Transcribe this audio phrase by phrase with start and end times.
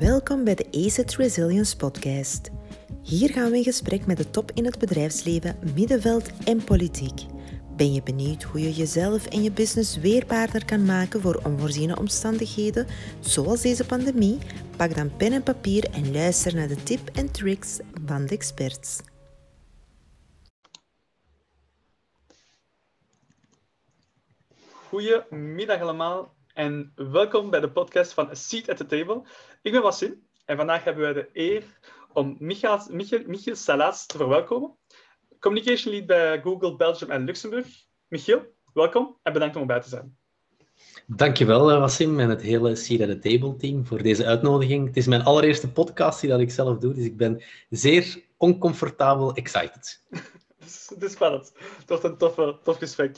[0.00, 2.50] Welkom bij de ACET Resilience Podcast.
[3.02, 7.20] Hier gaan we in gesprek met de top in het bedrijfsleven, middenveld en politiek.
[7.76, 12.86] Ben je benieuwd hoe je jezelf en je business weerbaarder kan maken voor onvoorziene omstandigheden,
[13.20, 14.38] zoals deze pandemie?
[14.76, 19.00] Pak dan pen en papier en luister naar de tip en tricks van de experts.
[24.88, 29.22] Goedemiddag allemaal en welkom bij de podcast van A Seat at the Table.
[29.62, 31.64] Ik ben Wassim en vandaag hebben wij de eer
[32.12, 32.80] om Michiel,
[33.26, 34.76] Michiel, Salas te verwelkomen.
[35.38, 37.68] Communication Lead bij Google Belgium en Luxemburg.
[38.08, 40.16] Michiel, welkom en bedankt om erbij te zijn.
[41.06, 44.86] Dankjewel, Wassim en het hele Seat at the Table team voor deze uitnodiging.
[44.86, 49.34] Het is mijn allereerste podcast die dat ik zelf doe, dus ik ben zeer oncomfortabel
[49.34, 50.02] excited.
[50.60, 51.52] Het is spannend.
[51.86, 53.16] Het een toffe, tof gesprek.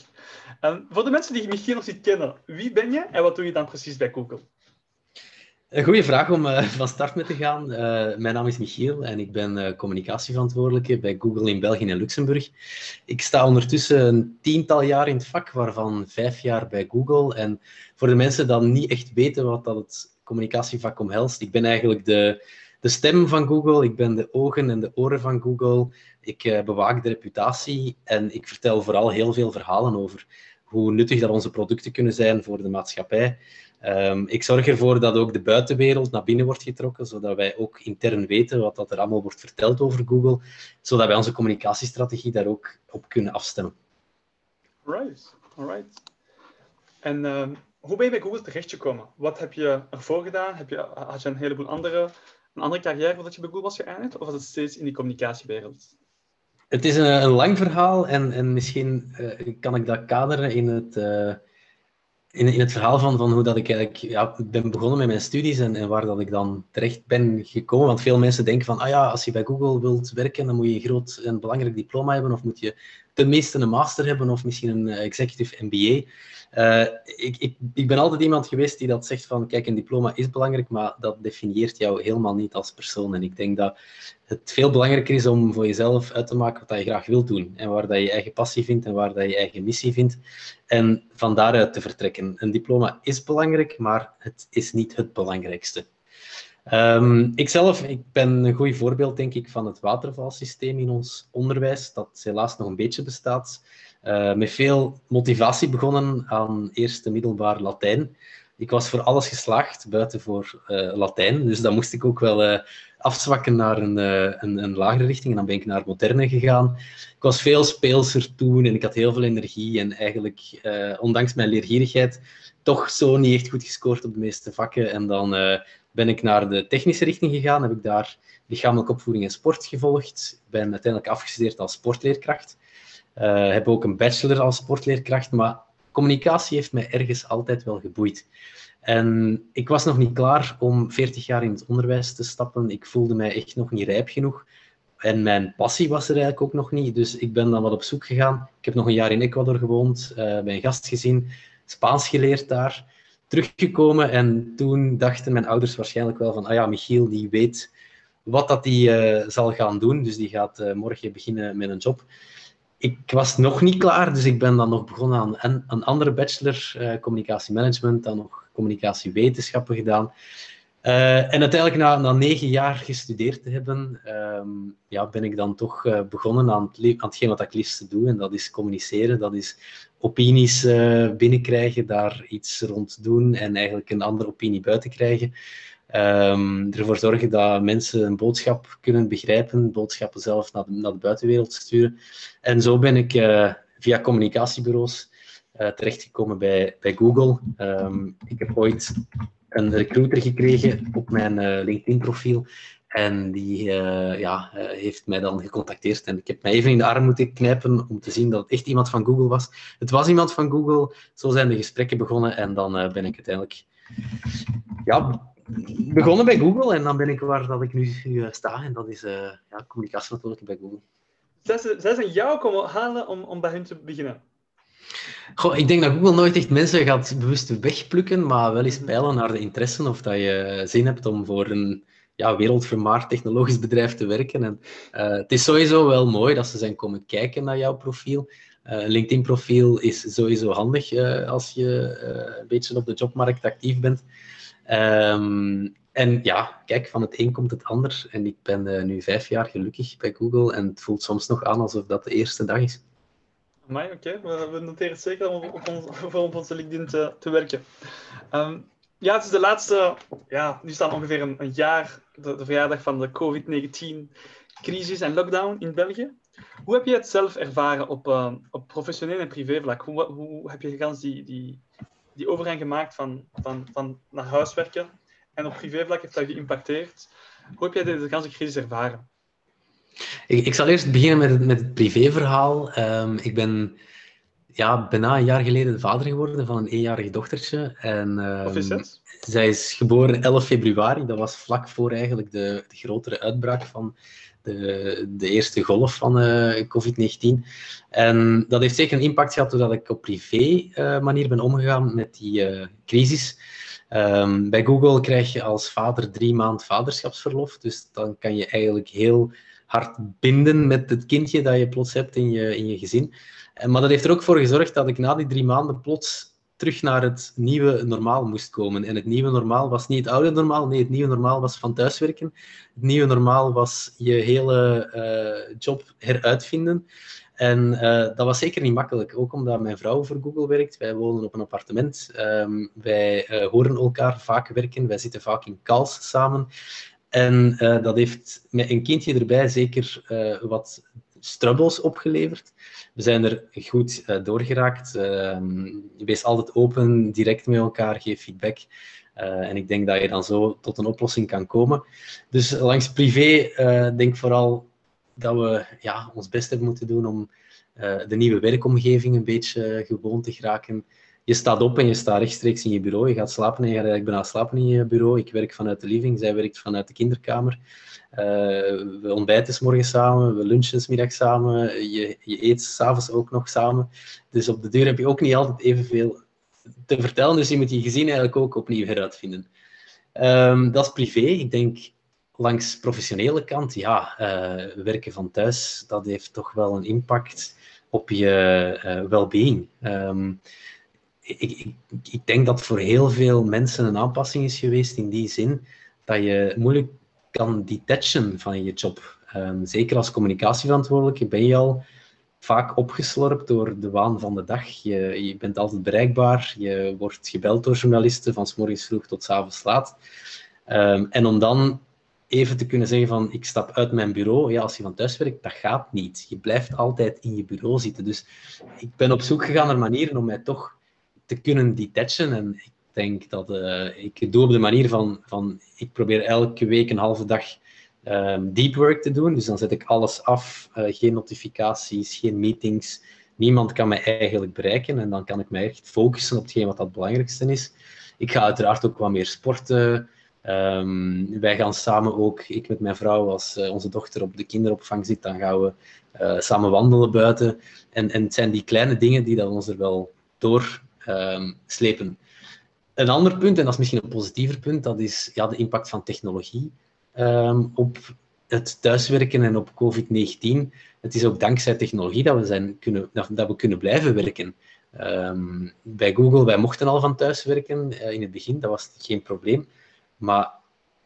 [0.61, 3.45] Um, voor de mensen die Michiel nog niet kennen, wie ben je en wat doe
[3.45, 4.39] je dan precies bij Google?
[5.69, 7.71] Een goede vraag om uh, van start mee te gaan.
[7.71, 7.77] Uh,
[8.17, 12.49] mijn naam is Michiel en ik ben uh, communicatieverantwoordelijke bij Google in België en Luxemburg.
[13.05, 17.35] Ik sta ondertussen een tiental jaar in het vak, waarvan vijf jaar bij Google.
[17.35, 17.61] En
[17.95, 22.05] voor de mensen die niet echt weten wat dat het communicatievak omhelst, ik ben eigenlijk
[22.05, 22.45] de,
[22.83, 25.87] de stem van Google, ik ben de ogen en de oren van Google.
[26.21, 30.25] Ik bewaak de reputatie en ik vertel vooral heel veel verhalen over
[30.63, 33.37] hoe nuttig dat onze producten kunnen zijn voor de maatschappij.
[33.85, 37.79] Um, ik zorg ervoor dat ook de buitenwereld naar binnen wordt getrokken, zodat wij ook
[37.79, 40.39] intern weten wat dat er allemaal wordt verteld over Google,
[40.81, 43.73] zodat wij onze communicatiestrategie daar ook op kunnen afstemmen.
[44.85, 46.03] Right, alright.
[46.99, 47.47] En uh,
[47.79, 49.05] hoe ben je bij Google terechtgekomen?
[49.15, 50.55] Wat heb je ervoor gedaan?
[50.55, 52.09] Heb je, had je een heleboel andere,
[52.53, 54.17] een andere carrière voordat je bij Google was geëindigd?
[54.17, 55.95] Of was het steeds in die communicatiewereld?
[56.67, 60.67] Het is een, een lang verhaal en, en misschien uh, kan ik dat kaderen in
[60.67, 60.95] het...
[60.95, 61.33] Uh,
[62.33, 65.21] in, in het verhaal van, van hoe dat ik eigenlijk ja, ben begonnen met mijn
[65.21, 67.87] studies en, en waar dat ik dan terecht ben gekomen.
[67.87, 70.65] Want veel mensen denken van, ah ja, als je bij Google wilt werken, dan moet
[70.65, 72.75] je een groot en belangrijk diploma hebben, of moet je
[73.13, 76.09] tenminste een master hebben, of misschien een eh, executive MBA.
[76.57, 80.11] Uh, ik, ik, ik ben altijd iemand geweest die dat zegt van, kijk, een diploma
[80.15, 83.15] is belangrijk, maar dat definieert jou helemaal niet als persoon.
[83.15, 83.77] En ik denk dat
[84.25, 87.53] het veel belangrijker is om voor jezelf uit te maken wat je graag wilt doen.
[87.55, 90.17] En waar dat je eigen passie vindt en waar dat je eigen missie vindt.
[90.65, 92.33] En van daaruit te vertrekken.
[92.35, 95.85] Een diploma is belangrijk, maar het is niet het belangrijkste.
[96.71, 101.93] Um, ikzelf ik ben een goed voorbeeld, denk ik, van het watervalsysteem in ons onderwijs,
[101.93, 103.63] dat helaas nog een beetje bestaat.
[104.03, 108.15] Uh, met veel motivatie begonnen aan eerste middelbaar Latijn.
[108.57, 111.45] Ik was voor alles geslaagd, buiten voor uh, Latijn.
[111.45, 112.59] Dus dan moest ik ook wel uh,
[112.97, 115.29] afzwakken naar een, een, een, lagere richting.
[115.29, 116.75] En dan ben ik naar moderne gegaan.
[117.15, 119.79] Ik was veel speelser toen en ik had heel veel energie.
[119.79, 120.61] En eigenlijk,
[120.99, 122.21] ondanks mijn leergierigheid,
[122.63, 124.91] toch zo niet echt goed gescoord op de meeste vakken.
[124.91, 125.29] En dan
[125.91, 127.61] ben ik naar de technische richting gegaan.
[127.61, 130.41] Heb ik daar lichamelijke opvoeding en sport gevolgd.
[130.49, 132.57] Ben uiteindelijk afgestudeerd als sportleerkracht.
[133.17, 135.57] Uh, heb ook een bachelor als sportleerkracht, maar
[135.91, 138.27] communicatie heeft mij ergens altijd wel geboeid.
[138.83, 142.69] En ik was nog niet klaar om 40 jaar in het onderwijs te stappen.
[142.69, 144.45] Ik voelde mij echt nog niet rijp genoeg.
[144.97, 146.95] En mijn passie was er eigenlijk ook nog niet.
[146.95, 148.49] Dus ik ben dan wat op zoek gegaan.
[148.59, 151.29] Ik heb nog een jaar in Ecuador gewoond, uh, bij een gastgezin,
[151.65, 152.85] Spaans geleerd daar.
[153.27, 157.71] Teruggekomen en toen dachten mijn ouders waarschijnlijk wel van, ah ja, Michiel die weet
[158.23, 160.03] wat dat hij uh, zal gaan doen.
[160.03, 162.05] Dus die gaat morgen beginnen met een job
[162.83, 166.11] ik was nog niet klaar, dus ik ben dan nog begonnen aan een, een andere
[166.11, 170.13] bachelor, uh, communicatiemanagement, dan nog communicatiewetenschappen gedaan.
[170.83, 174.01] Uh, en uiteindelijk, na, na negen jaar gestudeerd te hebben,
[174.39, 178.07] um, ja, ben ik dan toch uh, begonnen aan, aan hetgeen wat ik liefst doe.
[178.07, 179.57] En dat is communiceren, dat is
[179.99, 180.61] opinies
[181.17, 185.33] binnenkrijgen, daar iets rond doen en eigenlijk een andere opinie buiten krijgen.
[185.95, 190.97] Um, ervoor zorgen dat mensen een boodschap kunnen begrijpen, boodschappen zelf naar de, naar de
[190.97, 191.97] buitenwereld sturen.
[192.41, 195.09] En zo ben ik uh, via communicatiebureaus
[195.59, 197.39] uh, terechtgekomen bij, bij Google.
[197.57, 198.93] Um, ik heb ooit
[199.49, 202.45] een recruiter gekregen op mijn uh, LinkedIn-profiel.
[202.87, 203.63] En die
[204.17, 206.03] ja, heeft mij dan gecontacteerd.
[206.03, 208.51] En ik heb mij even in de arm moeten knijpen om te zien dat het
[208.51, 209.49] echt iemand van Google was.
[209.79, 210.95] Het was iemand van Google.
[211.13, 212.37] Zo zijn de gesprekken begonnen.
[212.37, 213.63] En dan ben ik uiteindelijk
[214.85, 215.21] ja,
[215.77, 218.63] begonnen bij Google en dan ben ik waar dat ik nu uh, sta.
[218.63, 219.11] En dat is uh,
[219.49, 220.79] ja, communicatieverantwoordelijke bij Google.
[221.41, 224.21] Zij, zij zijn jou komen halen om, om bij hun te beginnen?
[225.35, 229.15] Goh, ik denk dat Google nooit echt mensen gaat bewust wegplukken, maar wel eens peilen
[229.15, 231.83] naar de interesse of dat je zin hebt om voor een
[232.15, 234.43] ja, wereldvermaard technologisch bedrijf te werken.
[234.43, 234.59] En,
[234.93, 238.29] uh, het is sowieso wel mooi dat ze zijn komen kijken naar jouw profiel.
[238.63, 240.93] Een LinkedIn-profiel is sowieso handig
[241.27, 241.97] als je
[242.39, 244.03] een beetje op de jobmarkt actief bent.
[244.71, 248.05] Um, en ja, kijk, van het een komt het ander.
[248.11, 251.43] En ik ben eh, nu vijf jaar gelukkig bij Google en het voelt soms nog
[251.43, 252.83] aan alsof dat de eerste dag is.
[253.65, 255.67] Maar oké, we, noteren het zeker om op,
[256.13, 256.87] ons, onze LinkedIn
[257.19, 257.63] te, werken.
[258.29, 258.57] Ehm,
[258.97, 259.95] ja, het is de laatste,
[260.27, 265.55] ja, nu staan ongeveer een, een jaar, de, de, verjaardag van de COVID-19-crisis en lockdown
[265.59, 266.11] in België.
[266.63, 269.81] Hoe heb je het zelf ervaren op, uh, op professioneel en privévlak?
[269.81, 271.61] Hoe, hoe heb je gans die, die,
[272.13, 274.89] die overgang gemaakt van, van, van naar huis werken
[275.33, 277.09] en op privévlak heeft dat geïmpacteerd?
[277.55, 279.07] Hoe heb jij deze ganse crisis ervaren?
[280.27, 282.77] Ik, ik zal eerst beginnen met het, met het privéverhaal.
[282.77, 283.77] Um, ik ben
[284.47, 287.75] ja, bijna een jaar geleden vader geworden van een eenjarig dochtertje.
[287.79, 288.81] En, um,
[289.27, 291.05] zij is geboren 11 februari.
[291.05, 293.95] Dat was vlak voor eigenlijk de, de grotere uitbraak van
[294.41, 297.45] de, de eerste golf van uh, COVID-19.
[297.89, 301.95] En dat heeft zeker een impact gehad doordat ik op privé uh, manier ben omgegaan
[301.95, 303.37] met die uh, crisis.
[303.89, 307.57] Um, bij Google krijg je als vader drie maand vaderschapsverlof.
[307.57, 309.31] Dus dan kan je eigenlijk heel
[309.65, 313.13] hard binden met het kindje dat je plots hebt in je, in je gezin.
[313.65, 316.32] Maar dat heeft er ook voor gezorgd dat ik na die drie maanden plots
[316.63, 318.83] terug naar het nieuwe normaal moest komen.
[318.83, 321.73] En het nieuwe normaal was niet het oude normaal, nee, het nieuwe normaal was van
[321.73, 322.33] thuiswerken.
[322.73, 326.87] Het nieuwe normaal was je hele uh, job heruitvinden.
[327.33, 330.77] En uh, dat was zeker niet makkelijk, ook omdat mijn vrouw voor Google werkt.
[330.77, 332.11] Wij wonen op een appartement.
[332.17, 334.87] Um, wij uh, horen elkaar vaak werken.
[334.87, 336.47] Wij zitten vaak in calls samen.
[337.09, 340.03] En dat heeft met een kindje erbij zeker
[340.41, 340.83] wat
[341.25, 342.53] strubbels opgeleverd.
[342.93, 344.95] We zijn er goed uh, doorgeraakt.
[344.95, 345.37] Uh,
[345.97, 348.57] wees altijd open, direct met elkaar, geef feedback.
[349.17, 351.83] Uh, en ik denk dat je dan zo tot een oplossing kan komen.
[352.29, 353.49] Dus langs privé
[353.95, 354.67] denk ik vooral
[355.13, 357.29] dat we ja, ons best hebben moeten doen om
[358.07, 360.85] de nieuwe werkomgeving een beetje gewoon te geraken.
[361.23, 363.07] Je staat op en je staat rechtstreeks in je bureau.
[363.07, 365.19] Je gaat slapen en je gaat eigenlijk bijna slapen in je bureau.
[365.19, 367.59] Ik werk vanuit de living, zij werkt vanuit de kinderkamer.
[368.11, 368.19] Uh,
[369.01, 373.31] we ontbijten s morgens samen, we lunchen s middag samen, je, je eet s'avonds ook
[373.31, 373.89] nog samen.
[374.29, 376.21] Dus op de deur heb je ook niet altijd evenveel
[376.85, 379.47] te vertellen, dus je moet je gezin eigenlijk ook opnieuw heruitvinden.
[380.13, 381.19] Um, dat is privé.
[381.19, 381.77] Ik denk
[382.35, 387.57] langs professionele kant, ja, uh, werken van thuis, dat heeft toch wel een impact
[387.89, 389.67] op je uh, well-being.
[389.81, 390.41] Um,
[391.23, 391.75] ik, ik,
[392.11, 395.65] ik, denk dat voor heel veel mensen een aanpassing is geweest in die zin
[396.03, 396.91] dat je moeilijk
[397.31, 399.17] kan detachen van je job.
[399.35, 401.83] Um, zeker als communicatieverantwoordelijke ben je al
[402.39, 404.67] vaak opgeslorpt door de waan van de dag.
[404.67, 409.29] Je, je bent altijd bereikbaar, je wordt gebeld door journalisten van morgens vroeg tot s
[409.29, 409.97] avonds laat.
[410.67, 411.81] Um, en om dan
[412.27, 415.17] even te kunnen zeggen van ik stap uit mijn bureau, ja, als je van thuis
[415.17, 416.25] werkt, dat gaat niet.
[416.29, 418.03] Je blijft altijd in je bureau zitten.
[418.03, 418.25] Dus
[418.77, 420.75] ik ben op zoek gegaan naar manieren om mij toch
[421.25, 422.33] te kunnen detachen.
[422.33, 426.65] En ik denk dat uh, ik doe op de manier van, van ik probeer elke
[426.65, 427.43] week een halve dag
[428.03, 429.33] um, deep work te doen.
[429.33, 433.01] Dus dan zet ik alles af, uh, geen notificaties, geen meetings.
[433.35, 436.77] Niemand kan mij eigenlijk bereiken en dan kan ik mij echt focussen op hetgeen wat
[436.77, 437.71] het belangrijkste is.
[438.17, 440.09] Ik ga uiteraard ook wat meer sporten.
[440.45, 444.43] Um, wij gaan samen ook, ik met mijn vrouw, als uh, onze dochter op de
[444.43, 445.73] kinderopvang zit, dan gaan we
[446.39, 447.59] samen wandelen buiten.
[447.89, 452.17] En, en het zijn die kleine dingen die dat ons er wel door um, slepen.
[452.93, 455.89] Een ander punt, en dat is misschien een positiever punt, dat is ja, de impact
[455.89, 456.71] van technologie
[457.15, 457.97] um, op
[458.47, 460.73] het thuiswerken en op COVID-19.
[461.01, 464.55] Het is ook dankzij technologie dat we, zijn kunnen, dat we kunnen blijven werken.
[465.01, 468.91] Um, bij Google, wij mochten al van thuis werken uh, in het begin, dat was
[468.97, 469.67] geen probleem.
[470.17, 470.51] Maar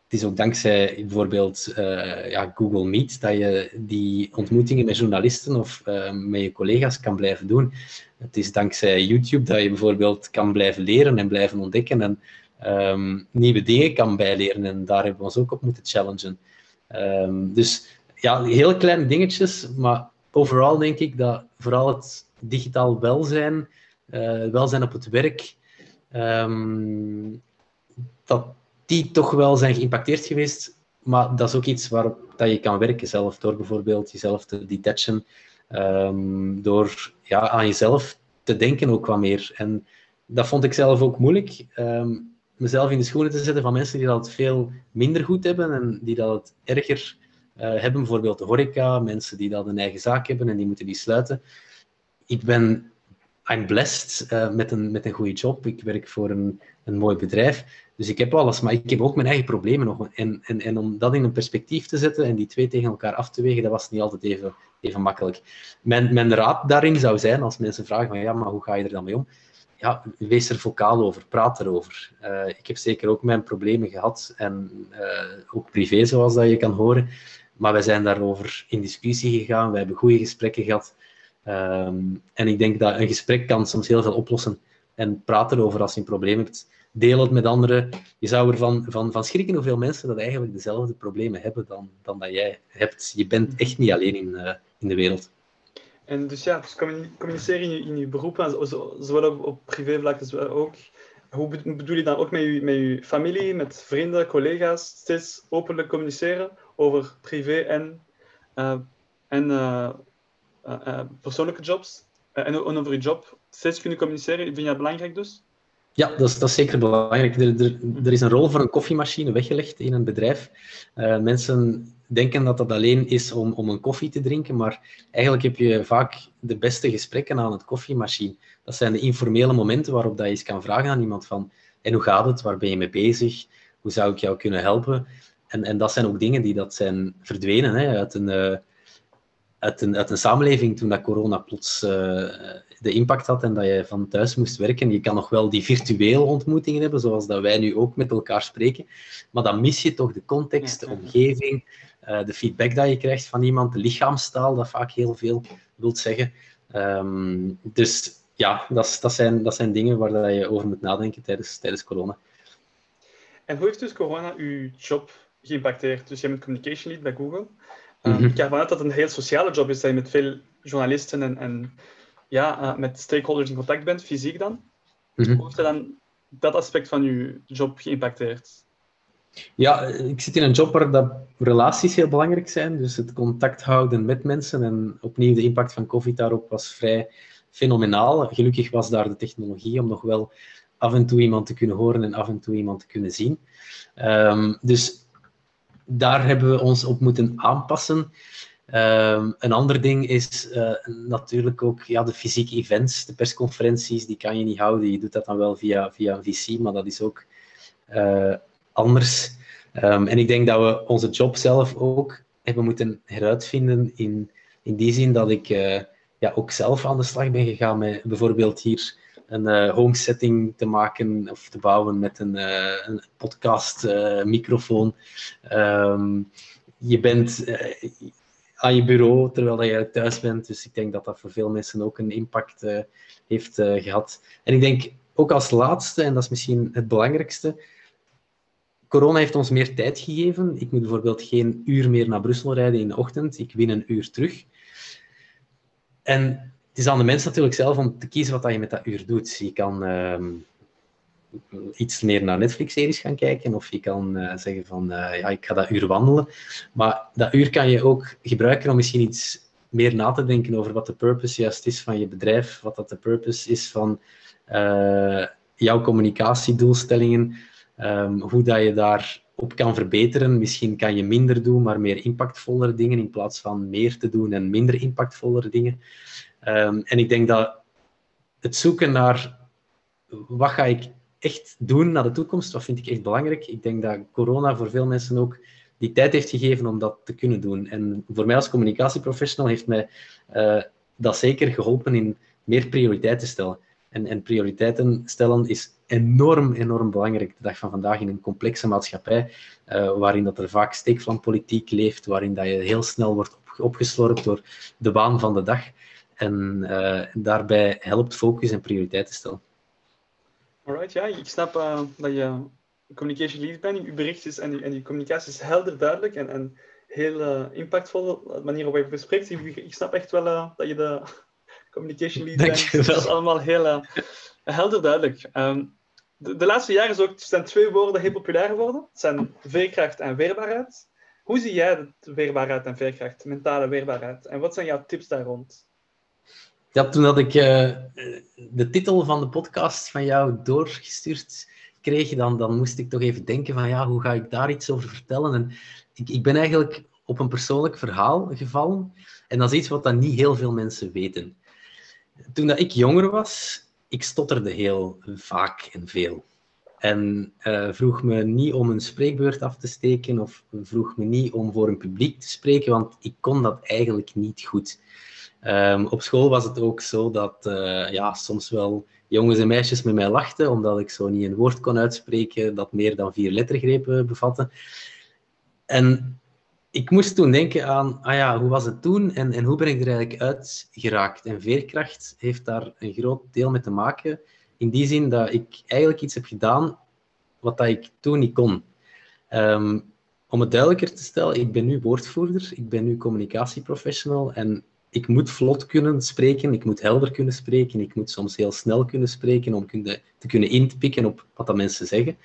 [0.08, 5.56] het is ook dankzij bijvoorbeeld uh, ja, Google Meet dat je die ontmoetingen met journalisten
[5.56, 7.74] of uh, met je collega's kan blijven doen.
[8.18, 12.20] Het is dankzij YouTube dat je bijvoorbeeld kan blijven leren en blijven ontdekken en
[12.66, 14.66] um, nieuwe dingen kan bijleren.
[14.66, 16.38] En daar hebben we ons ook op moeten challengen.
[16.96, 23.68] Um, dus ja, heel kleine dingetjes, maar overal denk ik dat vooral het digitaal welzijn,
[24.10, 25.56] uh, welzijn op het werk,
[26.14, 27.42] um,
[28.26, 28.46] dat
[28.88, 30.76] die toch wel zijn geïmpacteerd geweest.
[31.04, 34.66] Maar dat is ook iets waarop dat je kan werken zelf, door bijvoorbeeld jezelf te
[34.66, 35.26] detachen,
[35.70, 39.52] um, door ja, aan jezelf te denken ook wat meer.
[39.56, 39.88] En
[40.26, 43.98] dat vond ik zelf ook moeilijk, um, mezelf in de schoenen te zetten van mensen
[43.98, 47.18] die dat veel minder goed hebben en die dat erger
[47.58, 50.86] uh, hebben, bijvoorbeeld de horeca, mensen die dat een eigen zaak hebben en die moeten
[50.86, 51.42] die sluiten.
[52.26, 52.92] Ik ben
[53.52, 55.66] I'm blessed uh, met, een, met een goede job.
[55.66, 57.86] Ik werk voor een, een mooi bedrijf.
[57.96, 60.08] Dus ik heb alles, maar ik heb ook mijn eigen problemen nog.
[60.14, 63.14] En, en, en om dat in een perspectief te zetten en die twee tegen elkaar
[63.14, 65.42] af te wegen, dat was niet altijd even, even makkelijk.
[65.82, 68.84] Mijn, mijn raad daarin zou zijn, als mensen vragen van ja, maar hoe ga je
[68.84, 69.28] er dan mee om?
[69.78, 72.12] ja, wees er vocaal over, praat erover.
[72.24, 74.72] Uh, ik heb zeker ook mijn problemen gehad, en
[75.54, 77.10] ook privé, zoals dat je kan horen.
[77.54, 80.96] Maar wij zijn daarover in discussie gegaan, we hebben goede gesprekken gehad.
[81.48, 84.60] Ehm, en ik denk dat een gesprek kan soms heel veel oplossen.
[84.96, 86.70] En praat erover als je een probleem hebt.
[86.92, 87.90] Deel het met anderen.
[88.20, 92.20] Je zou ervan van, van schrikken hoeveel mensen dat eigenlijk dezelfde problemen hebben dan, dan
[92.20, 93.14] dat jij hebt.
[93.16, 95.30] Je bent echt niet alleen in, uh, in de wereld.
[96.06, 96.76] En dus ja, dus
[97.18, 98.58] communiceren in je, in je beroep,
[99.00, 100.74] zowel op, op privévlak als ook.
[101.30, 106.50] Hoe bedoel je dan ook met je, met familie, met vrienden, collega's, steeds openlijk communiceren
[106.76, 108.02] over privé en,
[108.56, 108.76] uh,
[109.28, 109.90] en uh,
[111.22, 112.06] persoonlijke jobs?
[112.46, 115.44] en over je job steeds kunnen communiceren, vind je dat belangrijk dus?
[115.94, 117.36] Ja, dat is, dat zeker belangrijk.
[117.36, 120.52] Er, er, is een rol voor een koffiemachine weggelegd in een bedrijf.
[121.22, 125.56] Mensen denken dat dat alleen is om, om een koffie te drinken, maar eigenlijk heb
[125.56, 128.36] je vaak de beste gesprekken aan het koffiemachine.
[128.64, 131.94] Dat zijn de informele momenten waarop dat je eens kan vragen aan iemand van en
[131.94, 133.46] hoe gaat het, waar ben je mee bezig,
[133.82, 135.08] hoe zou ik jou kunnen helpen?
[135.48, 138.62] En, en dat zijn ook dingen die dat zijn verdwenen hè, uit, een,
[139.60, 141.90] uit, een, uit een samenleving toen dat corona plots uh,
[142.80, 144.92] de impact had en dat je van thuis moest werken.
[144.92, 148.42] Je kan nog wel die virtuele ontmoetingen hebben, zoals dat wij nu ook met elkaar
[148.42, 148.88] spreken,
[149.32, 151.66] maar dan mis je toch de context, de omgeving,
[152.08, 155.44] uh, de feedback dat je krijgt van iemand, de lichaamstaal, dat vaak heel veel
[155.76, 156.34] wilt zeggen.
[156.76, 161.22] Um, dus ja, dat, dat, zijn, dat zijn dingen waar dat je over moet nadenken
[161.22, 162.18] tijdens, tijdens corona.
[163.46, 165.12] En hoe heeft dus corona uw job
[165.42, 166.08] geïmpacteerd?
[166.08, 167.46] Dus je bent communication lead bij Google.
[168.08, 168.26] Mm -hmm.
[168.26, 171.22] Ik ga vanuit dat het een heel sociale job is, dat je met veel journalisten
[171.24, 171.72] en, en
[172.28, 174.52] ja, uh, met stakeholders in contact bent, fysiek dan.
[175.16, 175.36] Mm -hmm.
[175.36, 175.94] Hoe heeft dan
[176.30, 178.66] dat aspect van je job geïmpacteerd?
[179.56, 182.78] Ja, ik zit in een job waar dat relaties heel belangrijk zijn.
[182.78, 184.64] Dus het contact houden met mensen.
[184.64, 187.10] En opnieuw, de impact van COVID daarop was vrij
[187.52, 188.28] fenomenaal.
[188.28, 190.32] Gelukkig was daar de technologie om nog wel
[190.78, 193.40] af en toe iemand te kunnen horen en af en toe iemand te kunnen zien.
[193.96, 195.07] Um, dus
[195.88, 198.12] daar hebben we ons op moeten aanpassen.
[198.74, 200.72] Um, een ander ding is uh,
[201.08, 204.92] natuurlijk ook ja, de fysieke events, de persconferenties, die kan je niet houden.
[204.92, 207.26] Je doet dat dan wel via, via een VC, maar dat is ook
[207.94, 208.36] uh,
[208.72, 209.32] anders.
[209.84, 214.32] Um, en ik denk dat we onze job zelf ook hebben moeten heruitvinden in,
[214.64, 215.82] in die zin dat ik uh,
[216.18, 218.96] ja, ook zelf aan de slag ben gegaan met bijvoorbeeld hier
[219.28, 224.24] een uh, home setting te maken of te bouwen met een, uh, een podcast uh,
[224.24, 224.96] microfoon.
[225.52, 226.32] Um,
[226.78, 227.46] je bent
[228.56, 230.48] aan je bureau terwijl je thuis bent.
[230.48, 232.86] Dus ik denk dat dat voor veel mensen ook een impact
[233.28, 234.22] heeft gehad.
[234.44, 237.64] En ik denk ook als laatste, en dat is misschien het belangrijkste,
[238.88, 240.56] corona heeft ons meer tijd gegeven.
[240.60, 243.40] Ik moet bijvoorbeeld geen uur meer naar Brussel rijden in de ochtend.
[243.40, 244.46] Ik win een uur terug.
[246.04, 248.86] En het is aan de mens natuurlijk zelf om te kiezen wat je met dat
[248.86, 249.38] uur doet.
[249.38, 250.20] Je kan uh,
[251.74, 255.46] iets meer naar Netflix-series gaan kijken, of je kan uh, zeggen van, uh, ja, ik
[255.46, 256.28] ga dat uur wandelen.
[256.74, 260.74] Maar dat uur kan je ook gebruiken om misschien iets meer na te denken over
[260.74, 264.00] wat de purpose juist is van je bedrijf, wat dat de purpose is van
[264.52, 267.36] uh, jouw communicatiedoelstellingen,
[267.78, 270.38] um, hoe dat je daar op kan verbeteren.
[270.38, 274.34] Misschien kan je minder doen, maar meer impactvollere dingen in plaats van meer te doen
[274.34, 275.80] en minder impactvollere dingen.
[276.48, 277.56] Um, en ik denk dat
[278.40, 279.38] het zoeken naar
[280.28, 280.84] wat ga ik
[281.20, 283.48] echt doen naar de toekomst, wat vind ik echt belangrijk.
[283.48, 285.38] Ik denk dat corona voor veel mensen ook
[285.78, 287.68] die tijd heeft gegeven om dat te kunnen doen.
[287.68, 289.90] En voor mij als communicatieprofessional heeft mij
[290.36, 290.62] uh,
[290.96, 293.58] dat zeker geholpen in meer prioriteiten stellen.
[293.90, 298.68] En, en prioriteiten stellen is enorm, enorm belangrijk de dag van vandaag in een complexe
[298.68, 299.32] maatschappij,
[299.68, 304.24] uh, waarin dat er vaak steekvlampolitiek leeft, waarin dat je heel snel wordt op, opgeslorpt
[304.24, 304.42] door
[304.78, 305.62] de waan van de dag.
[306.18, 309.42] En uh, daarbij helpt focus en prioriteiten stellen.
[310.64, 312.44] Alright, ja, ik snap uh, dat je
[312.96, 313.86] communication lead bent.
[313.86, 316.58] Je bericht is en je, en je communicatie is helder, duidelijk en, en
[316.88, 318.24] heel uh, impactvol.
[318.24, 319.30] De manier waarop je bespreekt.
[319.30, 321.02] Ik, ik snap echt wel dat je de
[321.72, 322.88] communication lead bent.
[322.88, 323.84] Dat is allemaal heel
[324.44, 325.30] helder, duidelijk.
[325.34, 325.78] Um,
[326.18, 328.88] de, de, laatste jaren is ook, zijn twee woorden heel populair geworden.
[328.92, 330.88] Het zijn veerkracht en weerbaarheid.
[331.24, 334.26] Hoe zie jij de weerbaarheid en veerkracht, mentale weerbaarheid?
[334.26, 335.67] En wat zijn jouw tips daar rond?
[336.86, 337.72] Toen dat ik uh,
[338.50, 341.50] de titel van de podcast van jou doorgestuurd
[341.82, 344.70] kreeg, dan, dan moest ik toch even denken van ja, hoe ga ik daar iets
[344.70, 345.34] over vertellen?
[345.34, 345.52] En
[345.94, 348.94] ik, ik ben eigenlijk op een persoonlijk verhaal gevallen.
[349.28, 351.36] En dat is iets wat dan niet heel veel mensen weten.
[352.34, 356.26] Toen dat ik jonger was, ik stotterde heel vaak en veel.
[356.78, 361.34] En uh, vroeg me niet om een spreekbeurt af te steken of vroeg me niet
[361.34, 364.80] om voor een publiek te spreken, want ik kon dat eigenlijk niet goed.
[365.40, 369.82] Ehm, op school was het ook zo dat uh, ja, soms wel jongens en meisjes
[369.82, 373.32] met mij lachten, omdat ik zo niet een woord kon uitspreken dat meer dan vier
[373.32, 374.50] lettergrepen bevatte.
[375.66, 376.20] En
[376.72, 379.68] ik moest toen denken aan, ah ja, hoe was het toen en, en hoe ben
[379.68, 381.26] ik er eigenlijk uitgeraakt?
[381.26, 384.20] En veerkracht heeft daar een groot deel mee te maken,
[384.58, 386.80] in die zin dat ik eigenlijk iets heb gedaan
[387.40, 388.64] wat dat ik toen niet kon.
[389.30, 389.94] Um,
[390.30, 395.08] om het duidelijker te stellen, ik ben nu woordvoerder, ik ben nu communicatieprofessional en ik
[395.08, 399.08] moet vlot kunnen spreken, ik moet helder kunnen spreken, ik moet soms heel snel kunnen
[399.08, 399.68] spreken om
[400.18, 402.18] te kunnen inpikken op wat dat mensen zeggen.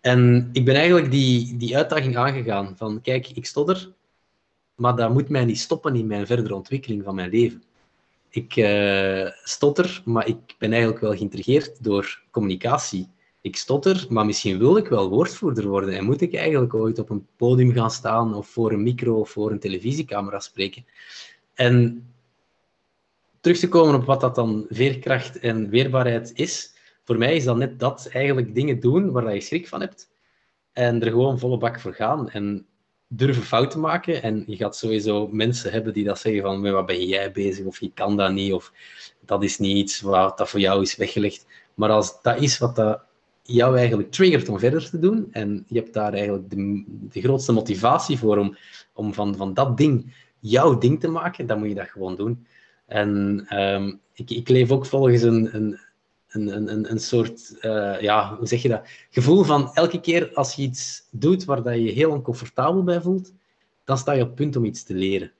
[0.00, 3.92] En ik ben eigenlijk die, die uitdaging aangegaan van, kijk, ik stotter,
[4.74, 7.62] maar dat moet mij niet stoppen in mijn verdere ontwikkeling van mijn leven.
[8.30, 13.08] Ik uh, stotter, maar ik ben eigenlijk wel geïntrigeerd door communicatie
[13.40, 17.10] ik stotter, maar misschien wil ik wel woordvoerder worden en moet ik eigenlijk ooit op
[17.10, 20.84] een podium gaan staan of voor een micro of voor een televisiecamera spreken.
[21.58, 22.06] En
[23.40, 26.72] terug te komen op wat dat dan veerkracht en weerbaarheid is,
[27.04, 30.10] voor mij is dat net dat, eigenlijk dingen doen waar je schrik van hebt
[30.72, 32.66] en er gewoon volle bak voor gaan en
[33.08, 34.22] durven fouten maken.
[34.22, 37.80] En je gaat sowieso mensen hebben die dat zeggen van, wat ben jij bezig of
[37.80, 38.72] je kan dat niet of
[39.20, 41.46] dat is niet iets wat dat voor jou is weggelegd.
[41.74, 43.00] Maar als dat is wat dat
[43.42, 45.28] jou eigenlijk triggert om verder te doen.
[45.30, 48.56] En je hebt daar eigenlijk de, de grootste motivatie voor om,
[48.92, 52.46] om van, van dat ding jouw ding te maken, dan moet je dat gewoon doen.
[52.86, 55.78] En ehm, ik, ik leef ook volgens een, een,
[56.28, 58.88] een, een, een soort, uh, ja, hoe zeg je dat?
[59.10, 63.00] Gevoel van elke keer als je iets doet waar dat je je heel oncomfortabel bij
[63.00, 63.32] voelt,
[63.84, 65.32] dan sta je op punt om iets te leren.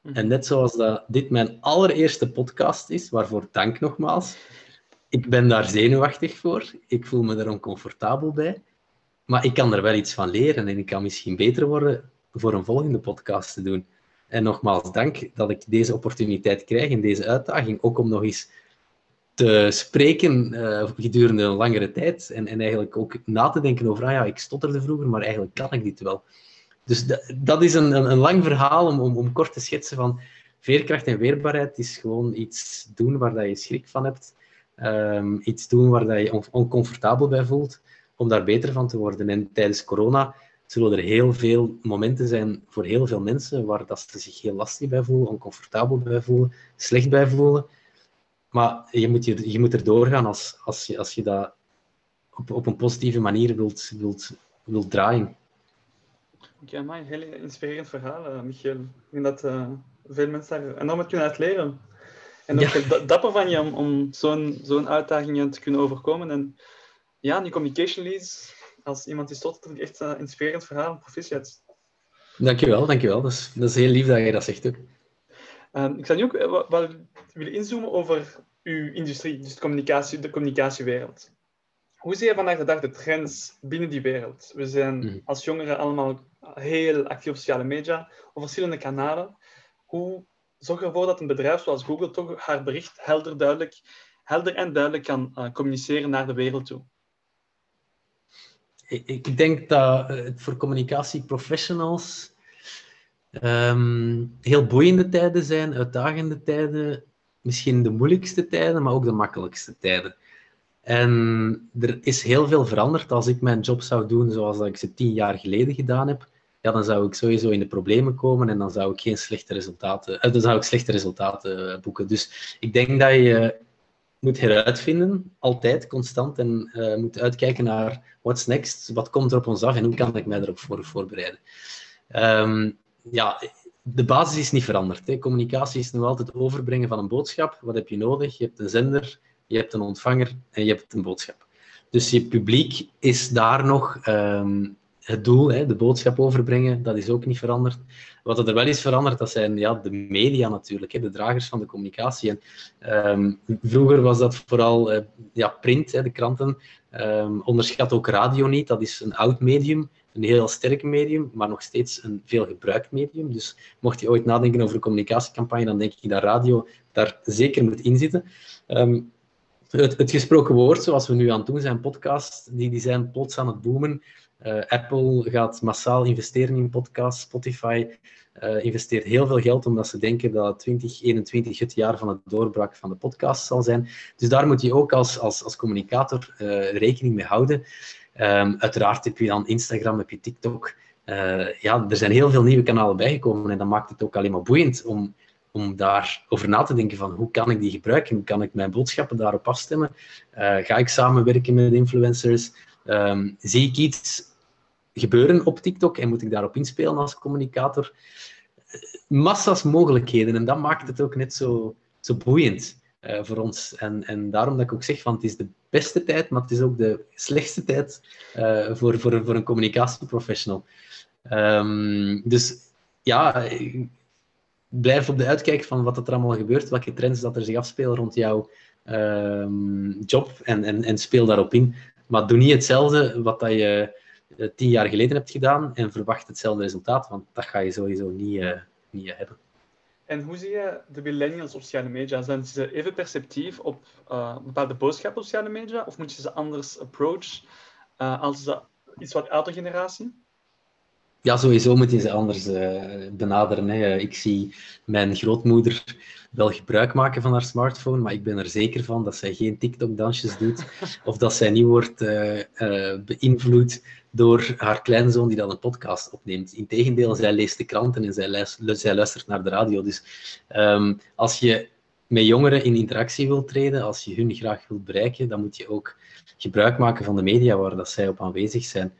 [0.00, 0.16] Mhm.
[0.16, 4.36] En net zoals dat dit mijn allereerste podcast is, waarvoor dank nogmaals,
[5.08, 6.72] ik ben daar zenuwachtig voor.
[6.86, 8.62] Ik voel me daar oncomfortabel bij.
[9.24, 12.54] Maar ik kan er wel iets van leren en ik kan misschien beter worden voor
[12.54, 13.86] een volgende podcast te doen.
[14.28, 18.48] En nogmaals dank dat ik deze opportuniteit krijg en deze uitdaging, ook om nog eens
[19.34, 24.04] te spreken uh, gedurende een langere tijd en, en eigenlijk ook na te denken over,
[24.04, 26.22] ah ja, ik stotterde vroeger, maar eigenlijk kan ik dit wel.
[26.84, 30.20] Dus dat is een, een, een, lang verhaal om, om, om kort te schetsen van
[30.58, 34.34] veerkracht en weerbaarheid is gewoon iets doen waar dat je schrik van hebt
[34.82, 37.80] um, iets doen waar dat je oncomfortabel bij voelt,
[38.16, 39.28] om daar beter van te worden.
[39.28, 40.34] En tijdens corona
[40.66, 44.54] zullen er heel veel momenten zijn voor heel veel mensen waar dat ze zich heel
[44.54, 47.66] lastig bij voelen, oncomfortabel bij voelen, slecht bij voelen.
[48.50, 51.54] Maar je moet, je, je moet er doorgaan als, als, je, als je dat
[52.34, 54.30] op, op een positieve manier wilt, wilt,
[54.64, 55.36] wilt draaien.
[56.62, 58.80] Okay, een heel inspirerend verhaal, uh, Michiel.
[58.80, 59.68] Ik denk dat uh,
[60.08, 61.80] veel mensen daar enorm uit kunnen uitleren.
[62.46, 62.98] En ook ja.
[62.98, 66.30] dapper van je om, om zo'n zo'n uitdaging te kunnen overkomen.
[66.30, 66.56] En
[67.20, 68.54] ja, die communication leads,
[68.86, 70.98] als iemand die stottert, echt een inspirerend verhaal.
[70.98, 71.62] Proficiat.
[72.38, 73.22] Dankjewel, dankjewel.
[73.22, 74.76] Dat is, dat is heel lief dat je dat zegt ook.
[75.72, 76.88] Um, ik zou nu ook eh, wel
[77.32, 81.30] willen inzoomen over uw industrie, dus de, communicatie, de communicatiewereld.
[81.96, 84.52] Hoe zie je vandaag de dag de trends binnen die wereld?
[84.54, 85.18] We zijn mhm.
[85.24, 86.20] als jongeren allemaal
[86.54, 89.36] heel actief op sociale media, op verschillende kanalen.
[89.84, 90.24] Hoe
[90.58, 93.80] zorg ervoor dat een bedrijf zoals Google toch haar bericht helder, duidelijk,
[94.24, 96.84] helder en duidelijk kan uh, communiceren naar de wereld toe.
[98.86, 102.32] Ik, denk dat het voor communicatieprofessionals
[103.42, 107.02] um, heel boeiende tijden zijn, uitdagende tijden,
[107.40, 110.14] misschien de moeilijkste tijden, maar ook de makkelijkste tijden.
[110.80, 114.94] En er is heel veel veranderd als ik mijn job zou doen zoals ik ze
[114.94, 116.28] tien jaar geleden gedaan heb
[116.66, 119.54] ja, dan zou ik sowieso in de problemen komen en dan zou ik geen slechte
[119.54, 122.06] resultaten, eh, dan zou ik slechte resultaten boeken.
[122.06, 123.54] Dus ik denk dat je
[124.18, 129.46] moet heruitvinden, altijd, constant, en uh, moet uitkijken naar what's next, wat komt er op
[129.46, 131.38] ons af en hoe kan ik mij erop voor, voorbereiden.
[132.16, 132.78] Um,
[133.10, 133.42] ja,
[133.82, 135.06] de basis is niet veranderd.
[135.06, 135.18] Hè.
[135.18, 137.58] Communicatie is nog altijd overbrengen van een boodschap.
[137.60, 138.38] Wat heb je nodig?
[138.38, 141.46] Je hebt een zender, je hebt een ontvanger en je hebt een boodschap.
[141.90, 147.10] Dus je publiek is daar nog um, het doel, hè, de boodschap overbrengen, dat is
[147.10, 147.78] ook niet veranderd.
[148.22, 151.58] Wat er wel is veranderd, dat zijn ja, de media natuurlijk, hè, de dragers van
[151.58, 152.30] de communicatie.
[152.30, 152.40] En,
[152.78, 155.00] ehm, vroeger was dat vooral uh,
[155.32, 156.56] ja, print, hè, de kranten.
[156.90, 161.48] Um, onderschat ook radio niet, dat is een oud medium, een heel sterk medium, maar
[161.48, 163.32] nog steeds een veel gebruikt medium.
[163.32, 167.64] Dus mocht je ooit nadenken over een communicatiecampagne, dan denk ik dat radio daar zeker
[167.64, 168.24] moet inzitten.
[168.66, 169.12] Um,
[169.70, 173.10] het, het, gesproken woord, zoals we nu aan het doen zijn, podcasts, die, die zijn
[173.10, 174.02] plots aan het boomen.
[174.44, 177.22] Uh, Apple gaat massaal investeren in podcasts.
[177.22, 177.86] Spotify
[178.42, 182.76] uh, investeert heel veel geld omdat ze denken dat 2021 het jaar van het doorbraak
[182.76, 183.88] van de podcast zal zijn.
[184.16, 187.64] Dus daar moet je ook als, als, als communicator uh, rekening mee houden.
[188.20, 190.74] Um, uiteraard heb je dan Instagram, heb je TikTok.
[191.60, 194.42] ja, er zijn heel veel nieuwe kanalen bijgekomen en dat maakt het ook alleen maar
[194.42, 195.14] boeiend om,
[195.50, 198.70] om daarover na te denken van hoe kan ik die gebruiken, hoe kan ik mijn
[198.70, 199.90] boodschappen daarop afstemmen,
[200.62, 202.52] ga ik samenwerken met influencers,
[202.86, 204.22] um, zie ik iets
[204.94, 207.92] gebeuren op TikTok en moet ik daarop inspelen als communicator.
[209.06, 213.76] Massa's mogelijkheden en dat maakt het ook net zo, zo boeiend uh, voor ons.
[213.76, 216.50] En, en daarom dat ik ook zeg van het is de beste tijd, maar het
[216.50, 218.00] is ook de slechtste tijd
[218.36, 220.64] uh, voor, voor, voor een communicatieprofessional.
[221.30, 222.56] Um, dus
[223.02, 223.48] ja,
[224.68, 227.96] blijf op de uitkijk van wat er allemaal gebeurt, welke trends dat er zich afspelen
[227.96, 228.50] rond jouw
[228.84, 231.74] um, job en, en, en speel daarop in.
[232.06, 233.98] Maar doe niet hetzelfde wat dat je
[234.36, 238.08] uh, tien jaar geleden hebt gedaan en verwacht hetzelfde resultaat, want dat ga je sowieso
[238.08, 238.52] niet, uh,
[238.90, 239.36] niet hebben.
[240.04, 242.22] En hoe zie je de millennials op sociale media?
[242.22, 245.84] Zijn ze even perceptief op uh, bepaalde boodschappen op sociale media?
[245.86, 247.26] Of moet je ze anders approach
[247.96, 248.60] als de
[248.98, 250.22] iets wat oudere generatie?
[251.22, 252.44] Ja, sowieso moet je ze anders
[253.12, 253.68] benaderen.
[253.68, 253.96] Hè.
[253.96, 255.84] Ik zie mijn grootmoeder
[256.36, 259.58] wel gebruik maken van haar smartphone, maar ik ben er zeker van dat zij geen
[259.58, 260.64] TikTok-dansjes doet
[261.04, 266.10] of dat zij niet wordt uh, uh, beïnvloed door haar kleinzoon die dan een podcast
[266.10, 266.52] opneemt.
[266.52, 269.82] Integendeel, zij leest de kranten en zij, luistert, zij luistert naar de radio.
[269.82, 270.02] Dus
[270.56, 271.68] um, als je
[272.06, 275.68] met jongeren in interactie wilt treden, als je hun graag wilt bereiken, dan moet je
[275.68, 275.96] ook
[276.36, 278.92] gebruik maken van de media waar dat zij op aanwezig zijn.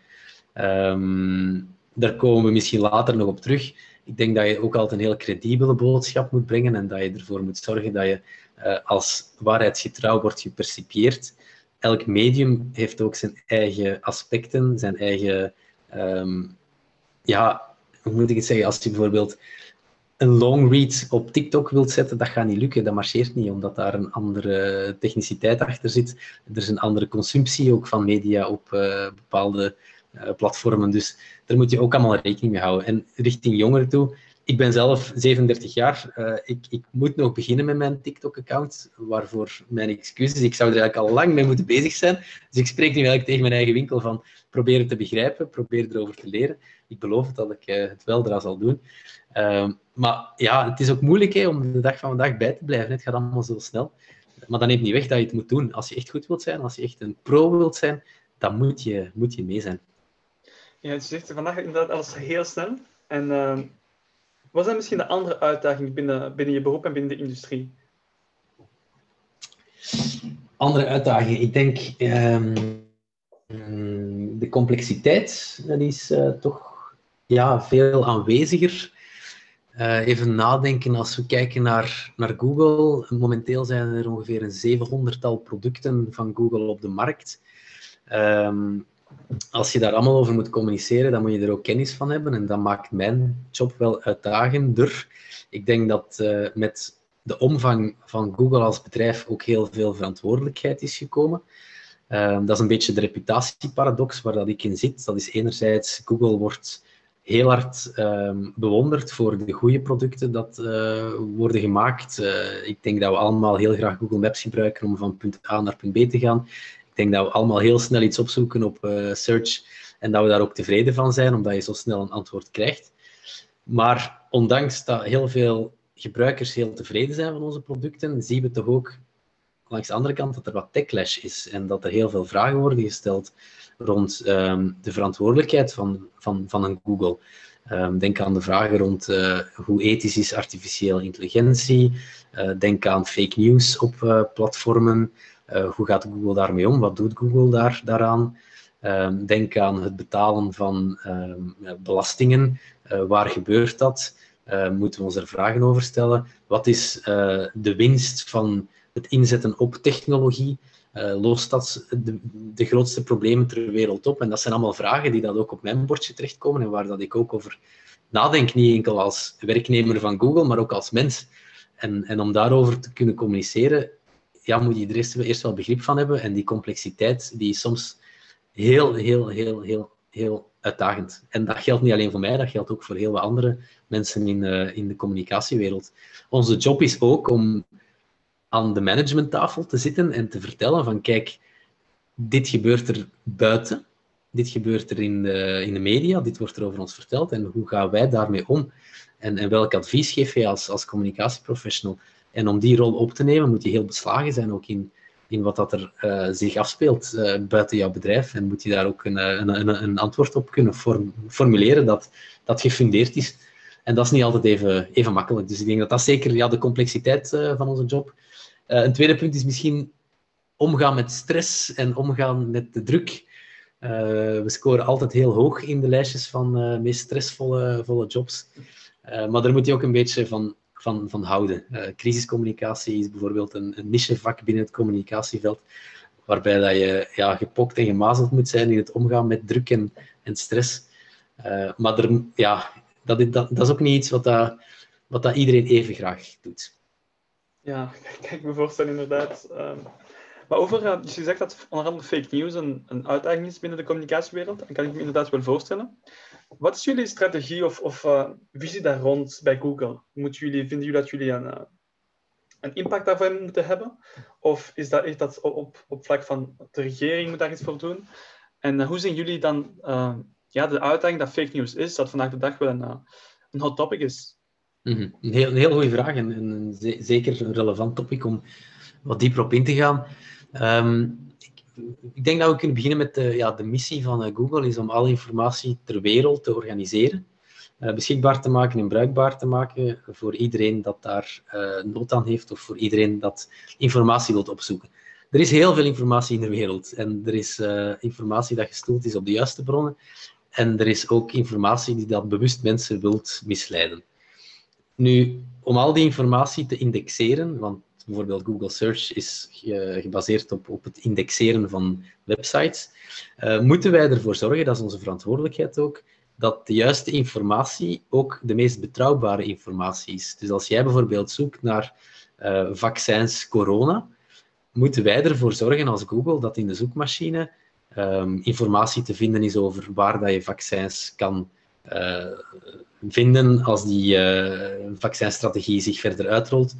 [0.54, 3.72] Um, daar komen we misschien later nog op terug.
[4.06, 7.12] Ik denk dat je ook altijd een heel credibele boodschap moet brengen en dat je
[7.12, 8.20] ervoor moet zorgen dat je
[8.58, 11.34] uh, als waarheidsgetrouw wordt gepercipieerd.
[11.78, 15.52] Elk medium heeft ook zijn eigen aspecten, zijn eigen...
[15.94, 16.56] Um,
[17.22, 18.66] ja, hoe moet ik het zeggen?
[18.66, 19.38] Als je bijvoorbeeld
[20.16, 22.84] een long read op TikTok wilt zetten, dat gaat niet lukken.
[22.84, 26.16] Dat marcheert niet, omdat daar een andere techniciteit achter zit.
[26.52, 29.76] Er is een andere consumptie ook van media op uh, bepaalde
[30.36, 30.90] platformen.
[30.90, 32.86] Dus daar moet je ook allemaal rekening mee houden.
[32.86, 36.12] En richting jongeren toe, ik ben zelf 37 jaar.
[36.16, 40.40] Uh, ik, ik, moet nog beginnen met mijn TikTok-account, waarvoor mijn excuses.
[40.40, 42.16] Ik zou er eigenlijk al lang mee moeten bezig zijn.
[42.50, 45.86] Dus ik spreek nu eigenlijk tegen mijn eigen winkel van probeer het te begrijpen, probeer
[45.90, 46.58] erover te leren.
[46.88, 48.80] Ik beloof dat ik uh, het wel eraan zal doen.
[49.34, 52.64] Uh, maar ja, het is ook moeilijk hè, om de dag van vandaag bij te
[52.64, 52.90] blijven.
[52.90, 53.92] Het gaat allemaal zo snel.
[54.46, 55.72] Maar dat neemt niet weg dat je het moet doen.
[55.72, 58.02] Als je echt goed wilt zijn, als je echt een pro wilt zijn,
[58.38, 59.80] dan moet je, moet je mee zijn.
[60.86, 62.78] Ja, je zegt vandaag inderdaad alles heel snel.
[63.06, 63.58] En uh,
[64.50, 67.74] wat zijn misschien de andere uitdagingen binnen, binnen je beroep en binnen de industrie?
[70.56, 71.40] Andere uitdagingen?
[71.40, 72.54] Ik denk um,
[74.38, 76.94] de complexiteit, dat is uh, toch
[77.26, 78.92] ja, veel aanweziger.
[79.78, 83.06] Uh, even nadenken als we kijken naar, naar Google.
[83.18, 87.40] Momenteel zijn er ongeveer een 700-tal producten van Google op de markt.
[88.12, 88.86] Um,
[89.50, 92.34] als je daar allemaal over moet communiceren, dan moet je er ook kennis van hebben.
[92.34, 95.06] En dat maakt mijn job wel uitdagender.
[95.50, 100.82] Ik denk dat uh, met de omvang van Google als bedrijf ook heel veel verantwoordelijkheid
[100.82, 101.42] is gekomen.
[102.08, 105.04] Uh, dat is een beetje de reputatieparadox waar dat ik in zit.
[105.04, 106.84] Dat is enerzijds, Google wordt
[107.22, 112.18] heel hard uh, bewonderd voor de goede producten dat uh, worden gemaakt.
[112.64, 115.76] ik denk dat we allemaal heel graag Google Maps gebruiken om van punt A naar
[115.76, 116.46] punt B te gaan.
[116.96, 119.62] Denk dat we allemaal heel snel iets opzoeken op uh, search
[119.98, 122.92] en dat we daar ook tevreden van zijn, omdat je zo snel een antwoord krijgt.
[123.62, 128.66] Maar ondanks dat heel veel gebruikers heel tevreden zijn van onze producten, zien we toch
[128.66, 128.98] ook
[129.68, 132.58] langs de andere kant dat er wat techlash is en dat er heel veel vragen
[132.58, 133.32] worden gesteld
[133.78, 137.18] rond um, de verantwoordelijkheid van, van, van een Google.
[137.72, 141.92] Um, denk aan de vragen rond uh, hoe ethisch is artificiële intelligentie.
[142.34, 143.94] Uh, denk aan fake news op
[144.34, 145.12] platformen.
[145.52, 146.80] Uh, hoe gaat Google daarmee om?
[146.80, 148.36] Wat doet Google daar, daaraan?
[148.80, 152.60] Uh, denk aan het betalen van uh, belastingen.
[152.88, 154.16] Eh, waar gebeurt dat?
[154.44, 156.26] Eh, moeten we ons er vragen over stellen?
[156.46, 157.00] Wat is
[157.54, 160.58] de winst van het inzetten op technologie?
[161.20, 162.18] lost dat de,
[162.54, 164.20] de, grootste problemen ter wereld op?
[164.20, 167.00] En dat zijn allemaal vragen die dat ook op mijn bordje terechtkomen en waar dat
[167.00, 167.58] ik ook over
[168.08, 168.54] nadenk.
[168.54, 171.26] Niet enkel als werknemer van Google, maar ook als mens.
[171.74, 173.90] En, en om daarover te kunnen communiceren,
[174.46, 176.20] ja, moet je er eerst, eerst wel begrip van hebben.
[176.20, 177.98] En die complexiteit, die is soms
[178.52, 181.24] heel, heel, heel, heel, heel uitdagend.
[181.28, 184.28] En dat geldt niet alleen voor mij, dat geldt ook voor heel wat andere mensen
[184.28, 185.92] in, uh, in de communicatiewereld.
[186.28, 187.64] Onze job is ook om
[188.48, 191.38] aan de managementtafel te zitten en te vertellen van kijk,
[192.14, 193.86] dit gebeurt er buiten,
[194.30, 197.44] dit gebeurt er in de, in de media, dit wordt er over ons verteld en
[197.44, 198.72] hoe gaan wij daarmee om?
[199.18, 201.98] En, en welk advies geef je als, als communicatieprofessional?
[202.36, 204.92] En om die rol op te nemen, moet je heel beslagen zijn ook in,
[205.28, 208.34] in wat dat er uh, zich afspeelt uh, buiten jouw bedrijf.
[208.34, 212.10] En moet je daar ook een, een, een, een antwoord op kunnen form, formuleren dat,
[212.44, 213.36] dat gefundeerd is.
[213.84, 215.48] En dat is niet altijd even, even makkelijk.
[215.48, 218.14] Dus ik denk dat dat zeker ja, de complexiteit van onze job.
[218.66, 219.92] Een tweede punt is misschien
[220.56, 223.24] omgaan met stress en omgaan met de druk.
[223.78, 228.46] We scoren altijd heel hoog in de lijstjes van meest stressvolle volle jobs.
[229.02, 230.54] maar daar moet je ook een beetje van,
[230.86, 231.64] van, van houden.
[231.96, 235.60] crisiscommunicatie is bijvoorbeeld een, een nichevak binnen het communicatieveld,
[236.24, 239.92] waarbij dat je ja, gepokt en gemazeld moet zijn in het omgaan met druk en,
[240.22, 240.82] en stress.
[241.76, 242.70] maar er, ja,
[243.02, 244.56] dat, dat, dat is ook niet iets wat, dat,
[245.06, 246.74] wat dat iedereen even graag doet.
[247.60, 249.48] Ja, kan ik me voorstellen, inderdaad.
[249.50, 249.78] Um,
[250.48, 253.58] maar over, uh, dus je zegt dat onder andere fake news een, een uitdaging is
[253.58, 254.64] binnen de communicatiewereld.
[254.64, 255.98] En kan ik me inderdaad wel voorstellen.
[256.58, 260.00] Wat is jullie strategie of, of uh, visie daar rond bij Google?
[260.12, 261.60] Moet jullie, vinden jullie dat jullie een, uh,
[262.60, 263.98] een impact daarvan moeten hebben?
[264.40, 267.78] Of is dat echt dat op, op vlak van de regering moet daar iets voor
[267.78, 268.06] doen?
[268.58, 269.74] En hoe zien jullie dan
[270.56, 272.96] ja, de uitdaging dat fake news is, dat vandaag de dag wel een, eh,
[273.50, 274.38] een hot topic is?
[274.82, 275.16] -hmm.
[275.20, 278.42] Een heel, een heel goede vraag en, een, zeker een relevant topic om
[279.02, 280.06] wat dieper op in te gaan.
[280.62, 281.62] Um, ik,
[282.14, 284.78] ik, denk dat we kunnen beginnen met de, ja, de missie van uh, Google, is
[284.78, 287.26] om alle informatie ter wereld te organiseren.
[287.80, 292.26] Uh, beschikbaar te maken en bruikbaar te maken voor iedereen dat daar uh, nood aan
[292.26, 294.88] heeft of voor iedereen dat informatie wilt opzoeken.
[295.30, 297.62] Er is heel veel informatie in de wereld en er is
[298.00, 299.96] informatie dat gestoeld is op de juiste bronnen
[300.50, 304.02] en er is ook informatie die dat bewust mensen wilt misleiden.
[304.94, 309.48] Nu, om al die informatie te indexeren, want bijvoorbeeld Google Search is
[310.00, 312.90] gebaseerd op, op het indexeren van websites,
[313.38, 316.02] uh, moeten wij ervoor zorgen, dat is onze verantwoordelijkheid ook,
[316.36, 320.36] dat de juiste informatie ook de meest betrouwbare informatie is.
[320.38, 321.94] Dus als jij bijvoorbeeld zoekt naar
[322.42, 324.08] uh, vaccins corona,
[324.72, 327.50] moeten wij ervoor zorgen als Google dat in de zoekmachine
[327.96, 331.50] um, informatie te vinden is over waar dat je vaccins kan
[331.92, 332.24] uh,
[333.08, 334.18] vinden als die
[334.98, 336.74] vaccinstrategie zich verder uitrolt.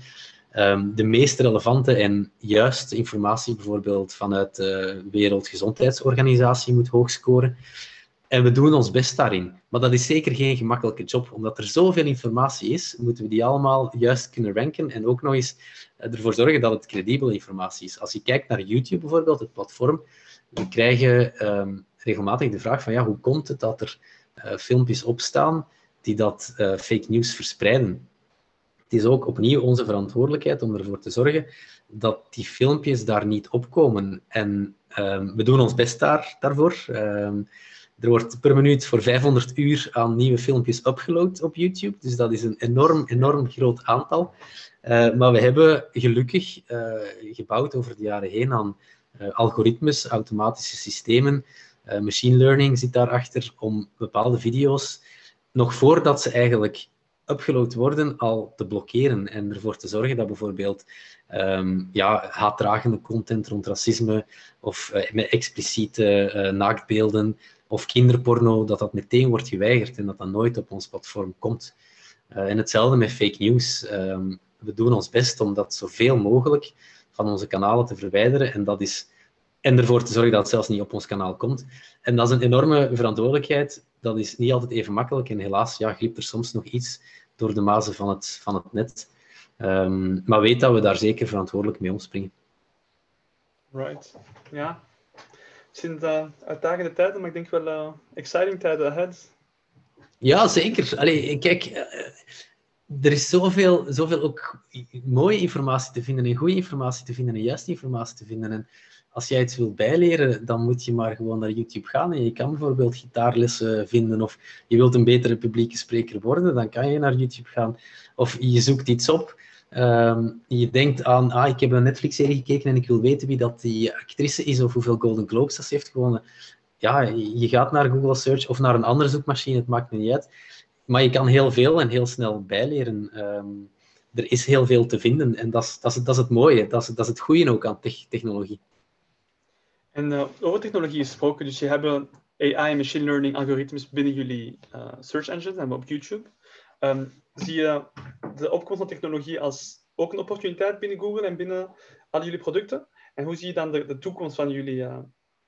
[0.58, 7.56] Um, de meest relevante en juiste informatie, bijvoorbeeld vanuit de Wereldgezondheidsorganisatie, moet hoog scoren.
[8.28, 9.54] En we doen ons best daarin.
[9.68, 11.32] Maar dat is zeker geen gemakkelijke job.
[11.32, 15.34] Omdat er zoveel informatie is, moeten we die allemaal juist kunnen ranken en ook nog
[15.34, 15.56] eens
[15.96, 18.00] ervoor zorgen dat het credibele informatie is.
[18.00, 20.02] Als je kijkt naar YouTube bijvoorbeeld, het platform,
[20.48, 23.98] we krijgen um, regelmatig de vraag van ja, hoe komt het dat er
[24.44, 25.66] uh, filmpjes opstaan
[26.00, 28.08] die dat uh, fake news verspreiden?
[28.88, 31.46] Het is ook opnieuw onze verantwoordelijkheid om ervoor te zorgen
[31.87, 34.22] dat die filmpjes daar niet opkomen.
[34.29, 36.85] En um, we doen ons best daar, daarvoor.
[36.88, 37.49] Um,
[37.99, 41.96] er wordt per minuut voor 500 uur aan nieuwe filmpjes upgeload op YouTube.
[42.01, 44.35] Dus dat is een enorm, enorm groot aantal.
[44.83, 46.92] Uh, maar we hebben gelukkig uh,
[47.33, 48.77] gebouwd over de jaren heen aan
[49.20, 51.44] uh, algoritmes, automatische systemen,
[52.01, 55.01] machine learning zit daarachter om bepaalde video's
[55.53, 56.87] nog voordat ze eigenlijk
[57.26, 60.84] upgeload worden al te blokkeren en ervoor te zorgen dat bijvoorbeeld
[61.34, 64.26] um, ja, haatdragende content rond racisme
[64.60, 70.18] of uh, met expliciete uh, naaktbeelden of kinderporno, dat dat meteen wordt geweigerd en dat
[70.18, 71.74] dat nooit op ons platform komt.
[72.32, 73.90] Uh, en hetzelfde met fake news.
[73.92, 76.72] Um, we doen ons best om dat zoveel mogelijk
[77.10, 78.52] van onze kanalen te verwijderen.
[78.52, 79.08] En, dat is,
[79.60, 81.66] en ervoor te zorgen dat het zelfs niet op ons kanaal komt.
[82.00, 83.84] En dat is een enorme verantwoordelijkheid.
[84.06, 85.28] Dat is niet altijd even makkelijk.
[85.28, 87.00] En helaas ja, glipt er soms nog iets
[87.36, 89.10] door de mazen van het, van het net.
[89.58, 92.32] Um, maar weet dat we daar zeker verantwoordelijk mee omspringen.
[93.72, 94.14] Right,
[94.50, 94.80] ja.
[95.12, 99.30] Het zijn uh, uitdagende tijden, maar ik denk wel uh, exciting tijden ahead.
[100.18, 100.98] Ja, zeker.
[100.98, 101.76] Allee, kijk, uh,
[103.02, 104.64] er is zoveel, zoveel ook
[105.04, 108.52] mooie informatie te vinden en goede informatie te vinden en juiste informatie te vinden.
[108.52, 108.68] En
[109.16, 112.12] als jij iets wilt bijleren, dan moet je maar gewoon naar YouTube gaan.
[112.12, 116.68] En je kan bijvoorbeeld gitaarlessen vinden of je wilt een betere publieke spreker worden, dan
[116.68, 117.79] kan je naar YouTube gaan.
[118.14, 119.40] Of je zoekt iets op.
[119.70, 123.37] Um, je denkt aan, ah, ik heb een Netflix-serie gekeken en ik wil weten wie
[123.37, 126.22] dat die actrice is of hoeveel Golden Globes dat ze heeft gewonnen.
[126.79, 127.00] Ja,
[127.35, 130.29] je gaat naar Google Search of naar een andere zoekmachine, het maakt niet uit
[130.85, 133.11] maar je kan heel veel en heel snel bijleren.
[133.14, 133.70] Um,
[134.14, 136.66] er is heel veel te vinden en dat is, dat is, dat is het mooie,
[136.66, 138.61] dat is, dat is het goede ook aan technologie.
[139.96, 141.85] En uh, over technologie gesproken, dus je hebt
[142.38, 146.28] AI en machine learning algoritmes binnen jullie uh, search engine en op YouTube.
[146.80, 147.85] Um, zie je
[148.37, 151.70] de opkomst van technologie als ook een opportuniteit binnen Google en binnen
[152.11, 152.87] al jullie producten?
[153.14, 154.98] En hoe zie je dan de, toekomst van jullie uh,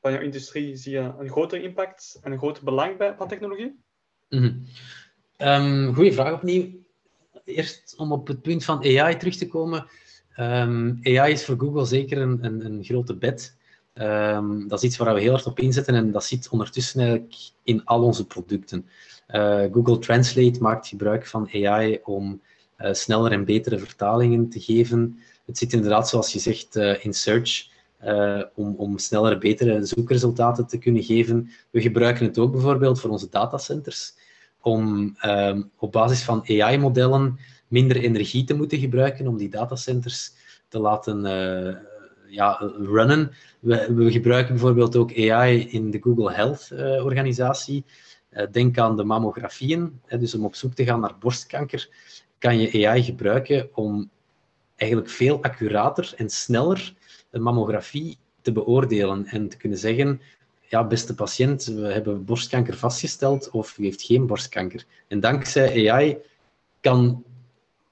[0.00, 0.76] van jouw industrie?
[0.76, 3.80] Zie je een grotere impact en een groter belang bij, van technologie?
[4.28, 4.64] Mm
[5.94, 6.86] goeie vraag opnieuw.
[7.44, 9.86] Eerst om op het punt van AI terug te komen.
[10.36, 13.57] Um, AI is voor Google zeker een, een, een grote bet.
[14.00, 17.34] Um, dat is iets waar we heel hard op inzetten en dat zit ondertussen eigenlijk
[17.62, 18.86] in al onze producten.
[19.72, 22.40] Google Translate maakt gebruik van AI om
[22.76, 25.18] sneller en betere vertalingen te geven.
[25.46, 27.68] Het zit inderdaad, zoals je zegt, in search.
[28.54, 31.50] om, om sneller, betere zoekresultaten te kunnen geven.
[31.70, 34.14] We gebruiken het ook bijvoorbeeld voor onze datacenters,
[34.60, 40.32] om ehm, op basis van AI-modellen minder energie te moeten gebruiken om die datacenters
[40.68, 41.24] te laten
[42.28, 43.32] ja, runnen.
[43.60, 47.84] We, gebruiken bijvoorbeeld ook AI in de Google Health uh, organisatie.
[48.30, 51.88] Uh, denk aan de mammografieën, dus om op zoek te gaan naar borstkanker,
[52.38, 54.10] kan je AI gebruiken om
[54.76, 56.94] eigenlijk veel accurater en sneller
[57.30, 60.20] een mammografie te beoordelen en te kunnen zeggen,
[60.68, 64.84] ja, beste patiënt, we hebben borstkanker vastgesteld of u heeft geen borstkanker.
[65.08, 66.16] En dankzij AI
[66.80, 67.24] kan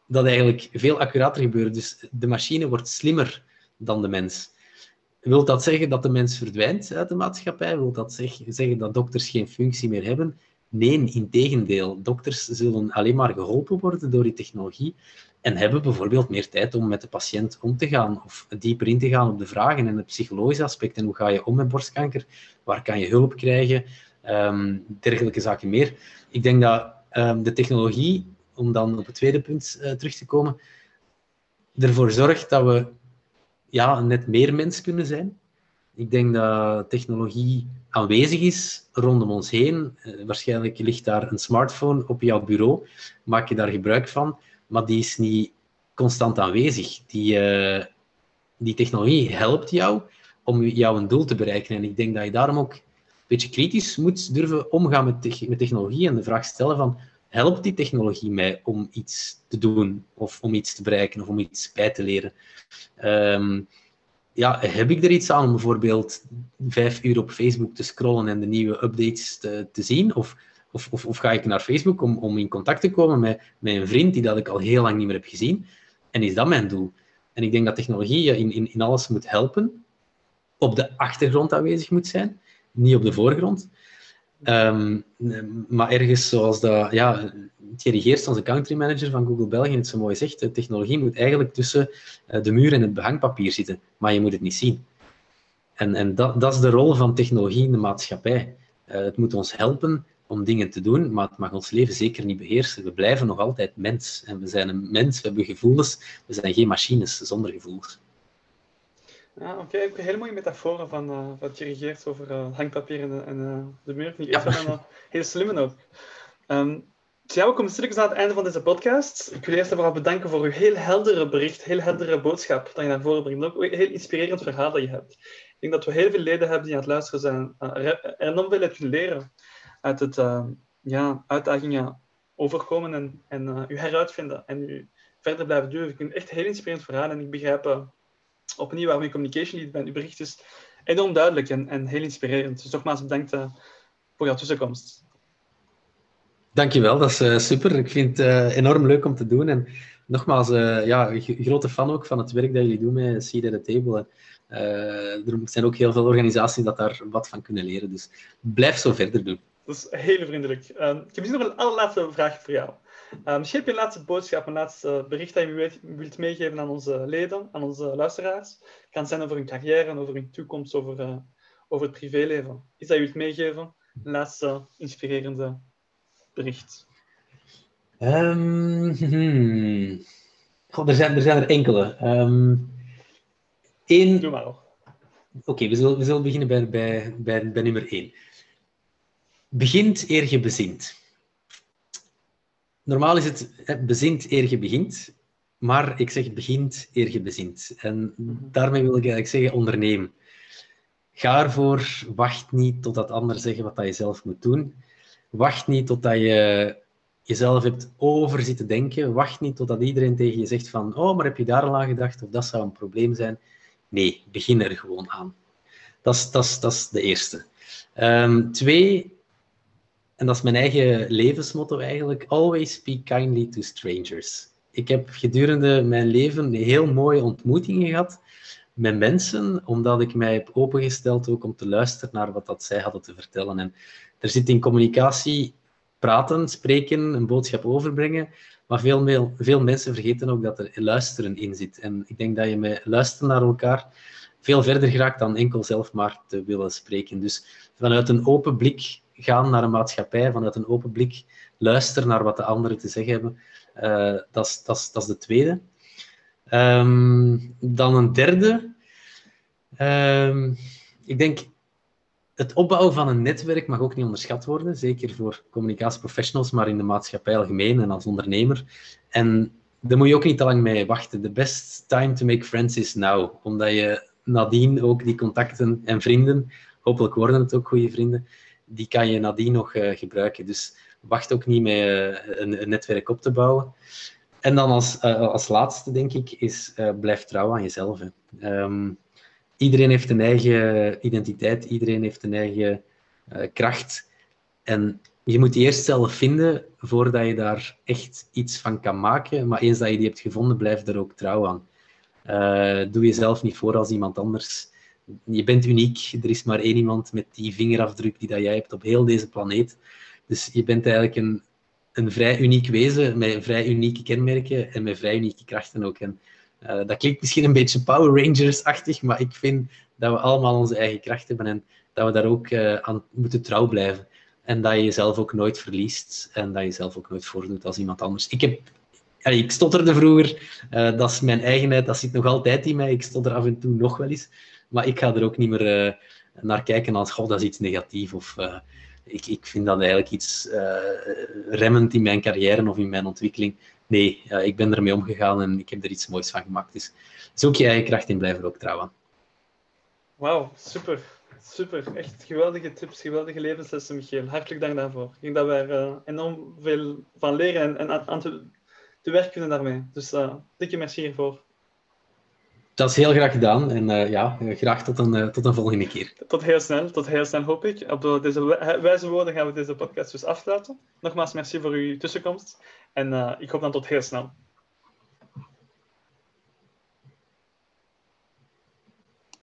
[0.07, 1.73] dat eigenlijk veel accurater gebeuren.
[1.73, 3.43] Dus de machine wordt slimmer
[3.77, 4.55] dan de mens.
[5.21, 7.79] Wil dat zeggen dat de mens verdwijnt uit de maatschappij?
[7.79, 10.39] Wil dat zeggen dat dokters geen functie meer hebben?
[10.69, 12.03] Nee, in tegendeel.
[12.03, 14.95] Dokters zullen alleen maar geholpen worden door die technologie
[15.41, 18.99] en hebben bijvoorbeeld meer tijd om met de patiënt om te gaan of dieper in
[18.99, 20.97] te gaan op de vragen en het psychologische aspect.
[20.97, 22.27] En hoe ga je om met borstkanker?
[22.65, 23.85] Waar kan je hulp krijgen?
[24.29, 25.95] Um, dergelijke zaken meer.
[26.31, 30.25] Ik denk dat um, de technologie, om dan op het tweede punt uh, terug te
[30.25, 30.61] komen,
[31.79, 32.87] ervoor zorgt dat we
[33.69, 35.39] ja, net meer mens kunnen zijn.
[35.95, 39.97] Ik denk dat technologie aanwezig is rondom ons heen.
[40.05, 42.87] Uh, waarschijnlijk ligt daar een smartphone op jouw bureau.
[43.25, 45.53] Maak je daar gebruik van maar die is niet
[45.95, 47.01] constant aanwezig.
[47.07, 47.85] Die, uh,
[48.57, 50.03] die technologie helpt jou
[50.45, 51.77] om jouw doel te bereiken.
[51.77, 52.81] En ik denk dat je daarom ook een
[53.27, 56.99] beetje kritisch moet durven omgaan met, met technologie en de vraag stellen van
[57.37, 61.39] helpt die technologie mij om iets te doen of om iets te bereiken of om
[61.39, 62.33] iets bij te leren?
[63.05, 63.69] Um,
[64.33, 66.25] ja, heb ik er iets aan om bijvoorbeeld
[66.69, 70.15] vijf uur op Facebook te scrollen en de nieuwe updates te, te zien?
[70.15, 70.37] Of
[70.77, 73.75] of, of, of, ga ik naar Facebook om, om in contact te komen met, met
[73.75, 75.67] een vriend die dat ik al heel lang niet meer heb gezien?
[76.11, 76.93] En is dat mijn doel?
[77.33, 79.85] En ik denk dat technologie je in, in, in alles moet helpen,
[80.59, 83.69] op de achtergrond aanwezig moet zijn, niet op de voorgrond.
[84.45, 85.05] Um,
[85.69, 87.33] maar ergens zoals dat, ja,
[87.77, 91.17] Thierry Geerst, onze country manager van Google België, het zo mooi zegt, de technologie moet
[91.17, 91.91] eigenlijk tussen
[92.27, 94.85] eh, de muur en het behangpapier zitten, maar je moet het niet zien.
[95.75, 98.57] En, en dat, dat is de rol van technologie in de maatschappij.
[98.89, 102.25] Uh, het moet ons helpen om dingen te doen, maar het mag ons leven zeker
[102.25, 102.85] niet beheersen.
[102.85, 104.23] We blijven nog altijd mens.
[104.27, 106.01] En we zijn een mens, we hebben gevoelens.
[106.27, 107.99] We zijn geen machines zonder gevoelens.
[109.41, 109.63] Ja, oké.
[109.63, 109.81] Okay.
[109.81, 113.27] Ik heb een hele mooie metaforen van uh, wat je regeert over uh, hangpapier en,
[113.27, 114.15] en uh, de muur.
[114.17, 114.45] Ik ja.
[114.45, 115.75] dat heel slim ook.
[116.47, 119.33] Um, ja, we komen stilletjes aan het einde van deze podcast.
[119.33, 122.85] Ik wil eerst en vooral bedanken voor uw heel heldere bericht, heel heldere boodschap dat
[122.85, 123.45] je naar voren brengt.
[123.45, 125.13] Ook een heel inspirerend verhaal dat je hebt.
[125.13, 128.51] Ik denk dat we heel veel leden hebben die aan het luisteren zijn en enorm
[128.51, 129.33] veel hebben leren
[129.81, 130.45] uit het uh,
[130.81, 132.01] ja, uitdagingen
[132.35, 135.89] overkomen en, en u heruitvinden en u verder blijven duren.
[135.89, 137.89] Ik vind het echt een heel inspirerend verhaal en ik begrijp
[138.57, 139.87] opnieuw waarom je communication lead bent.
[139.87, 140.39] Uw bericht is
[140.85, 142.63] enorm duidelijk en, en heel inspirerend.
[142.63, 143.31] Dus nogmaals bedankt
[144.17, 145.05] voor jouw tussenkomst.
[146.53, 147.77] Dankjewel, dat is super.
[147.79, 149.49] Ik vind het enorm leuk om te doen.
[149.49, 149.69] En
[150.07, 150.49] nogmaals,
[150.85, 154.07] ja, grote fan ook van het werk dat jullie doen met Seed at the Table.
[154.49, 157.91] er zijn ook heel veel organisaties dat daar wat van kunnen leren.
[157.91, 159.41] Dus blijf zo verder doen.
[159.65, 160.69] Dat is heel vriendelijk.
[160.69, 162.71] Ik heb misschien nog een allerlaatste vraag voor jou.
[163.25, 166.69] Um, misschien heb je een laatste boodschap, een laatste bericht dat je wilt meegeven aan
[166.69, 168.49] onze leden, aan onze luisteraars.
[168.61, 171.17] Het kan zijn over hun carrière, over hun toekomst, over, uh,
[171.69, 172.63] over het privéleven.
[172.77, 173.75] Is dat je wilt meegeven?
[174.05, 175.59] Een laatste inspirerende
[176.35, 176.87] bericht.
[177.99, 180.01] Um, hmm.
[180.87, 181.97] er, zijn, er zijn er enkele.
[182.03, 182.75] Um,
[183.85, 184.21] één...
[184.21, 184.55] Doe maar.
[185.45, 188.13] Oké, we, zullen, we zullen beginnen bij, bij, bij, bij nummer één
[189.49, 190.95] begint eer je bezint.
[192.87, 195.15] Normaal is het bezint eer je begint,
[195.59, 197.75] maar ik zeg begint eer je bezint.
[197.77, 198.15] En
[198.51, 200.13] daarmee wil ik eigenlijk zeggen onderneem.
[201.13, 204.75] Ga ervoor, wacht niet totdat anderen zeggen wat je zelf moet doen.
[205.31, 206.77] Wacht niet totdat je
[207.23, 209.13] jezelf hebt over zitten denken.
[209.13, 211.89] Wacht niet totdat iedereen tegen je zegt van, oh, maar heb je daar al aan
[211.89, 212.23] gedacht?
[212.23, 213.39] Of dat zou een probleem zijn.
[213.89, 215.35] Nee, begin er gewoon aan.
[216.03, 216.31] Dat is,
[216.61, 217.45] dat is, de eerste.
[218.01, 219.16] Um, twee,
[220.17, 222.25] en dat is mijn eigen levensmotto eigenlijk.
[222.29, 224.47] Always speak kindly to strangers.
[224.71, 228.21] Ik heb gedurende mijn leven heel mooie ontmoetingen gehad
[228.73, 232.81] met mensen, omdat ik mij heb opengesteld ook om te luisteren naar wat dat zij
[232.81, 233.59] hadden te vertellen.
[233.59, 233.75] En
[234.19, 235.55] er zit in communicatie
[235.99, 238.29] praten, spreken, een boodschap overbrengen,
[238.67, 241.79] maar veel, veel mensen vergeten ook dat er luisteren in zit.
[241.79, 243.87] En ik denk dat je met luisteren naar elkaar
[244.41, 247.21] veel verder geraakt dan enkel zelf maar te willen spreken.
[247.21, 251.25] Dus vanuit een open blik gaan naar een maatschappij vanuit een open blik,
[251.59, 253.39] luisteren naar wat de anderen te zeggen hebben.
[253.83, 255.61] Uh, dat is de tweede.
[256.45, 258.75] Ehm, dan een derde.
[259.77, 260.55] Ehm,
[261.05, 261.39] ik denk,
[262.35, 266.77] het opbouwen van een netwerk mag ook niet onderschat worden, zeker voor communicatieprofessionals, maar in
[266.77, 268.65] de maatschappij algemeen en als ondernemer.
[269.09, 271.23] En daar moet je ook niet te lang mee wachten.
[271.23, 276.01] The best time to make friends is now, omdat je nadien ook die contacten en
[276.01, 276.51] vrienden,
[276.81, 278.27] hopelijk worden het ook goede vrienden,
[278.67, 280.47] die kan je nadien nog uh, gebruiken.
[280.47, 282.07] Dus wacht ook niet met uh,
[282.39, 283.75] een, een, netwerk op te bouwen.
[284.41, 288.01] En dan als, uh, als laatste, denk ik, is blijf trouw aan jezelf.
[288.43, 288.99] Um,
[289.57, 292.83] iedereen heeft een eigen identiteit, iedereen heeft een eigen
[293.53, 294.11] kracht.
[294.63, 299.49] En je moet die eerst zelf vinden voordat je daar echt iets van kan maken.
[299.49, 301.67] Maar eens dat je die hebt gevonden, blijf er ook trouw aan.
[302.91, 304.71] Doe jezelf niet voor als iemand anders.
[305.25, 306.13] Je bent uniek.
[306.23, 309.29] Er is maar één iemand met die vingerafdruk die dat jij hebt op heel deze
[309.29, 309.79] planeet.
[310.27, 311.43] Dus je bent eigenlijk een,
[311.93, 315.99] een vrij uniek wezen met vrij unieke kenmerken en met vrij unieke krachten ook.
[315.99, 316.21] En,
[316.63, 320.77] uh, dat klinkt misschien een beetje Power Rangers-achtig, maar ik vind dat we allemaal onze
[320.77, 324.07] eigen kracht hebben en dat we daar ook uh, aan moeten trouw blijven.
[324.45, 327.79] En dat je jezelf ook nooit verliest en dat je jezelf ook nooit voordoet als
[327.79, 328.29] iemand anders.
[328.29, 328.61] Ik heb
[329.35, 332.93] ik stotterde vroeger, uh, dat is mijn eigenheid, dat zit nog altijd in mij.
[332.93, 334.29] Ik stotter af en toe nog wel eens.
[334.69, 335.93] Maar ik ga er ook niet meer uh,
[336.41, 338.13] naar kijken als, god, dat is iets negatiefs.
[338.13, 338.59] Of uh,
[339.05, 340.49] ik, ik vind dat eigenlijk iets
[341.51, 343.57] remmend in mijn carrière of in mijn ontwikkeling.
[343.87, 346.73] Nee, ik ben ermee omgegaan en ik heb er iets moois van gemaakt.
[346.73, 346.93] Dus
[347.35, 348.93] zoek je eigen kracht in, blijf er ook trouw aan.
[350.15, 351.01] Wauw, super.
[351.43, 354.27] Super, echt geweldige tips, geweldige levenslessen, Michiel.
[354.27, 355.05] Hartelijk dank daarvoor.
[355.05, 358.43] Ik denk dat wij er enorm veel van leren en, en aan te
[359.07, 359.85] te werk kunnen daarmee.
[359.93, 361.43] Dus uh, dikke merci hiervoor.
[362.77, 365.87] Dat is heel graag gedaan en uh, ja, graag tot een, uh, tot een volgende
[365.87, 366.13] keer.
[366.29, 367.93] Tot heel snel, tot heel snel hoop ik.
[367.93, 370.79] Op deze wijze woorden gaan we deze podcast dus afsluiten.
[371.01, 372.63] Nogmaals, merci voor uw tussenkomst
[372.93, 374.31] en ik hoop dan tot heel snel.